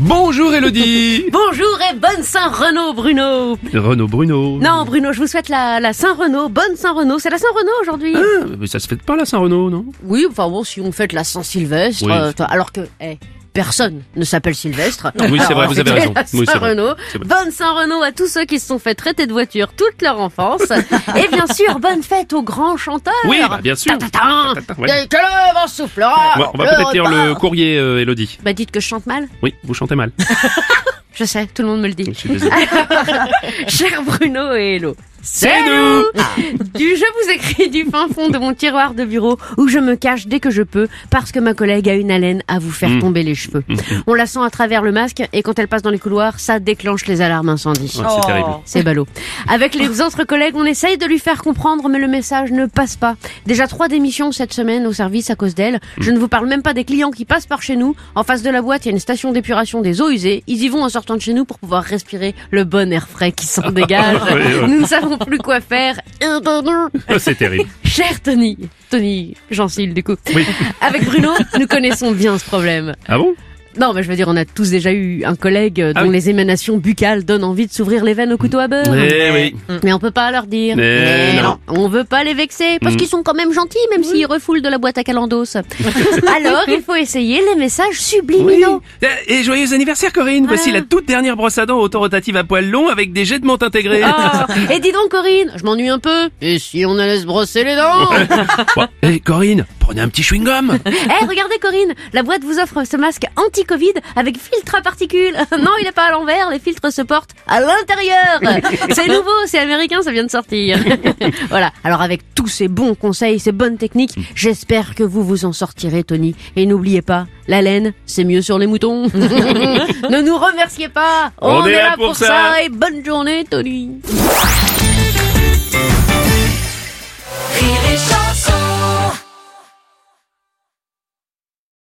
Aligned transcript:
Bonjour 0.00 0.54
Elodie 0.54 1.24
Bonjour 1.32 1.76
et 1.90 1.96
bonne 1.96 2.22
Saint-Renaud, 2.22 2.92
Bruno. 2.94 3.58
Renaud 3.74 4.06
Bruno. 4.06 4.58
Non, 4.58 4.84
Bruno, 4.84 5.12
je 5.12 5.20
vous 5.20 5.26
souhaite 5.26 5.48
la, 5.48 5.80
la 5.80 5.92
Saint-Renaud, 5.92 6.48
bonne 6.48 6.76
Saint-Renaud. 6.76 7.18
C'est 7.18 7.30
la 7.30 7.38
Saint-Renaud 7.38 7.72
aujourd'hui 7.82 8.14
Ah, 8.16 8.46
mais 8.58 8.68
ça 8.68 8.78
se 8.78 8.86
fête 8.86 9.02
pas 9.02 9.16
la 9.16 9.24
Saint-Renaud, 9.24 9.70
non? 9.70 9.86
Oui, 10.04 10.24
enfin 10.30 10.48
bon, 10.48 10.62
si 10.62 10.80
on 10.80 10.92
fête 10.92 11.12
la 11.12 11.24
Saint-Sylvestre, 11.24 12.06
Oui. 12.06 12.12
euh, 12.14 12.32
toi, 12.32 12.46
alors 12.46 12.70
que, 12.70 12.82
eh, 13.00 13.18
personne 13.58 14.02
ne 14.14 14.24
s'appelle 14.24 14.54
Sylvestre. 14.54 15.10
Oui, 15.18 15.40
c'est 15.44 15.52
vrai, 15.52 15.66
vous 15.66 15.80
avez 15.80 15.90
raison. 15.90 16.14
Oui, 16.32 16.44
vrai. 16.44 16.76
Bonne 16.76 17.50
Saint-Renaud 17.50 18.02
à 18.04 18.12
tous 18.12 18.28
ceux 18.28 18.44
qui 18.44 18.60
se 18.60 18.68
sont 18.68 18.78
fait 18.78 18.94
traiter 18.94 19.26
de 19.26 19.32
voiture 19.32 19.72
toute 19.76 20.00
leur 20.00 20.20
enfance. 20.20 20.70
et 20.70 21.26
bien 21.26 21.44
sûr, 21.48 21.80
bonne 21.80 22.04
fête 22.04 22.32
aux 22.32 22.44
grands 22.44 22.76
chanteurs. 22.76 23.12
Oui, 23.24 23.40
bah, 23.48 23.58
bien 23.60 23.74
sûr. 23.74 23.98
Que 23.98 24.04
le 24.04 25.54
vent 25.54 25.66
soufflera. 25.66 26.38
Ouais, 26.38 26.46
On 26.54 26.58
va 26.58 26.76
peut-être 26.76 26.92
lire 26.92 27.10
le 27.10 27.34
courrier, 27.34 27.76
euh, 27.76 28.00
Elodie. 28.00 28.38
Bah 28.44 28.52
dites 28.52 28.70
que 28.70 28.78
je 28.78 28.86
chante 28.86 29.06
mal. 29.06 29.26
Oui, 29.42 29.52
vous 29.64 29.74
chantez 29.74 29.96
mal. 29.96 30.12
Je 31.14 31.24
sais, 31.24 31.48
tout 31.52 31.62
le 31.62 31.68
monde 31.68 31.80
me 31.80 31.88
le 31.88 31.94
dit. 31.94 32.04
Je 32.06 32.12
suis 32.12 32.28
désolé. 32.28 32.54
Cher 33.66 34.04
Bruno 34.04 34.54
et 34.54 34.76
Hello. 34.76 34.94
C'est 35.22 35.48
nous 35.66 36.04
du, 36.74 36.96
Je 36.96 37.04
vous 37.24 37.30
écris 37.32 37.68
du 37.70 37.84
fin 37.84 38.08
fond 38.08 38.28
de 38.30 38.38
mon 38.38 38.54
tiroir 38.54 38.94
de 38.94 39.04
bureau 39.04 39.36
où 39.56 39.68
je 39.68 39.78
me 39.78 39.94
cache 39.96 40.26
dès 40.26 40.40
que 40.40 40.50
je 40.50 40.62
peux 40.62 40.88
parce 41.10 41.32
que 41.32 41.40
ma 41.40 41.54
collègue 41.54 41.88
a 41.88 41.94
une 41.94 42.10
haleine 42.10 42.42
à 42.48 42.58
vous 42.58 42.70
faire 42.70 42.88
Mm. 42.88 43.00
tomber 43.00 43.22
les 43.22 43.34
cheveux. 43.34 43.62
On 44.06 44.14
la 44.14 44.26
sent 44.26 44.38
à 44.42 44.48
travers 44.50 44.82
le 44.82 44.92
masque 44.92 45.22
et 45.32 45.42
quand 45.42 45.58
elle 45.58 45.68
passe 45.68 45.82
dans 45.82 45.90
les 45.90 45.98
couloirs, 45.98 46.38
ça 46.40 46.58
déclenche 46.60 47.06
les 47.06 47.20
alarmes 47.20 47.48
incendie. 47.50 47.92
Ouais, 47.98 48.04
C'est 48.20 48.26
terrible. 48.26 48.48
C'est 48.64 48.82
ballot. 48.82 49.06
Avec 49.48 49.74
les 49.74 50.00
autres 50.00 50.24
collègues, 50.24 50.54
on 50.56 50.64
essaye 50.64 50.96
de 50.96 51.04
lui 51.06 51.18
faire 51.18 51.42
comprendre, 51.42 51.88
mais 51.88 51.98
le 51.98 52.08
message 52.08 52.50
ne 52.52 52.66
passe 52.66 52.96
pas. 52.96 53.16
Déjà 53.46 53.66
trois 53.66 53.88
démissions 53.88 54.32
cette 54.32 54.52
semaine 54.54 54.86
au 54.86 54.92
service 54.92 55.30
à 55.30 55.34
cause 55.34 55.54
d'elle. 55.54 55.80
Je 56.00 56.10
ne 56.10 56.18
vous 56.18 56.28
parle 56.28 56.46
même 56.46 56.62
pas 56.62 56.72
des 56.74 56.84
clients 56.84 57.10
qui 57.10 57.24
passent 57.24 57.46
par 57.46 57.60
chez 57.62 57.76
nous. 57.76 57.94
En 58.14 58.22
face 58.24 58.42
de 58.42 58.50
la 58.50 58.62
boîte, 58.62 58.84
il 58.86 58.88
y 58.88 58.90
a 58.90 58.92
une 58.92 58.98
station 59.00 59.32
d'épuration 59.32 59.80
des 59.82 60.00
eaux 60.00 60.10
usées. 60.10 60.42
Ils 60.46 60.62
y 60.62 60.68
vont 60.68 60.82
en 60.84 60.88
sortant 60.88 61.16
de 61.16 61.20
chez 61.20 61.34
nous 61.34 61.44
pour 61.44 61.58
pouvoir 61.58 61.82
respirer 61.82 62.34
le 62.50 62.64
bon 62.64 62.90
air 62.92 63.08
frais 63.08 63.32
qui 63.32 63.46
s'en 63.46 63.70
dégage. 63.72 64.16
Nous 64.66 64.80
ne 64.80 64.86
savons 64.86 65.07
plus 65.16 65.38
quoi 65.38 65.60
faire. 65.60 65.98
C'est 67.18 67.38
terrible. 67.38 67.70
Cher 67.84 68.20
Tony, 68.20 68.58
Tony, 68.90 69.34
Jean-Cyle 69.50 69.94
du 69.94 70.02
coup. 70.02 70.16
Oui. 70.34 70.44
Avec 70.80 71.04
Bruno, 71.04 71.30
nous 71.58 71.66
connaissons 71.66 72.12
bien 72.12 72.36
ce 72.38 72.44
problème. 72.44 72.94
Ah 73.06 73.16
bon? 73.18 73.34
Non, 73.80 73.92
mais 73.94 74.02
je 74.02 74.08
veux 74.08 74.16
dire, 74.16 74.26
on 74.28 74.36
a 74.36 74.44
tous 74.44 74.70
déjà 74.70 74.92
eu 74.92 75.24
un 75.24 75.34
collègue 75.36 75.80
euh, 75.80 75.92
dont 75.92 76.00
Ah 76.00 76.04
oui. 76.06 76.12
les 76.12 76.30
émanations 76.30 76.76
buccales 76.78 77.24
donnent 77.24 77.44
envie 77.44 77.66
de 77.66 77.72
s'ouvrir 77.72 78.04
les 78.04 78.14
veines 78.14 78.32
au 78.32 78.36
couteau 78.36 78.58
à 78.58 78.66
beurre. 78.68 78.84
Eh 78.94 79.30
oui. 79.32 79.54
Mais 79.84 79.92
on 79.92 79.98
peut 79.98 80.10
pas 80.10 80.30
leur 80.30 80.46
dire. 80.46 80.76
Mais 80.76 81.40
non. 81.42 81.58
On 81.68 81.88
veut 81.88 82.04
pas 82.04 82.24
les 82.24 82.34
vexer 82.34 82.78
parce 82.80 82.94
Mm. 82.94 82.96
qu'ils 82.98 83.08
sont 83.08 83.22
quand 83.22 83.34
même 83.34 83.52
gentils, 83.52 83.78
même 83.90 84.02
s'ils 84.04 84.26
refoulent 84.26 84.62
de 84.62 84.68
la 84.68 84.78
boîte 84.78 84.98
à 84.98 85.04
calendos. 85.04 85.44
Alors, 86.36 86.64
il 86.68 86.82
faut 86.84 86.94
essayer 86.94 87.40
les 87.48 87.56
messages 87.56 88.00
subliminaux. 88.00 88.82
Et 89.26 89.42
joyeux 89.42 89.72
anniversaire 89.72 90.12
Corinne 90.12 90.46
Voici 90.46 90.72
la 90.72 90.82
toute 90.82 91.06
dernière 91.06 91.36
brosse 91.36 91.58
à 91.58 91.66
dents 91.66 91.78
auto-rotative 91.78 92.36
à 92.36 92.44
poil 92.44 92.68
long 92.68 92.88
avec 92.88 93.12
des 93.12 93.24
jets 93.24 93.38
de 93.38 93.46
menthe 93.46 93.62
intégrés. 93.62 94.00
Ah, 94.04 94.46
et 94.72 94.80
dis 94.80 94.92
donc, 94.92 95.10
Corinne, 95.10 95.52
je 95.56 95.64
m'ennuie 95.64 95.88
un 95.88 95.98
peu. 95.98 96.28
Et 96.40 96.58
si 96.58 96.84
on 96.86 96.98
allait 96.98 97.20
se 97.20 97.26
brosser 97.26 97.64
les 97.64 97.76
dents 97.76 98.08
Bon, 98.76 98.86
Eh 99.02 99.20
Corinne, 99.20 99.64
prenez 99.80 100.00
un 100.00 100.08
petit 100.08 100.22
chewing-gum 100.22 100.78
Eh, 100.86 101.24
regardez, 101.26 101.58
Corinne, 101.60 101.94
la 102.12 102.22
boîte 102.22 102.42
vous 102.42 102.58
offre 102.58 102.82
ce 102.84 102.96
masque 102.96 103.24
anti-Covid 103.68 103.92
avec 104.16 104.38
filtre 104.38 104.74
à 104.76 104.82
particules. 104.82 105.36
Non, 105.58 105.70
il 105.80 105.86
est 105.86 105.92
pas 105.92 106.06
à 106.06 106.12
l'envers, 106.12 106.50
les 106.50 106.60
filtres 106.60 106.92
se 106.92 107.02
portent 107.02 107.30
à 107.46 107.60
l'intérieur. 107.60 108.40
C'est 108.94 109.08
nouveau, 109.08 109.30
c'est 109.46 109.58
américain, 109.58 110.02
ça 110.02 110.12
vient 110.12 110.24
de 110.24 110.30
sortir. 110.30 110.78
voilà. 111.48 111.72
Alors 111.82 112.00
avec 112.00 112.22
tous 112.34 112.46
ces 112.46 112.68
bons 112.68 112.94
conseils, 112.94 113.40
ces 113.40 113.50
bonnes 113.50 113.76
techniques, 113.76 114.14
j'espère 114.34 114.94
que 114.94 115.02
vous 115.02 115.24
vous 115.24 115.44
en 115.44 115.52
sortirez, 115.52 116.04
Tony. 116.04 116.36
Et 116.54 116.64
n'oubliez 116.64 117.02
pas, 117.02 117.26
la 117.48 117.60
laine, 117.60 117.92
c'est 118.06 118.24
mieux 118.24 118.40
sur 118.42 118.58
les 118.58 118.66
moutons. 118.66 119.04
ne 119.14 120.20
nous 120.22 120.38
remerciez 120.38 120.88
pas. 120.88 121.32
On 121.40 121.66
est 121.66 121.72
là 121.72 121.96
pour 121.96 122.14
ça. 122.14 122.62
et 122.62 122.68
bonne 122.68 123.04
journée, 123.04 123.44
Tony. 123.50 124.00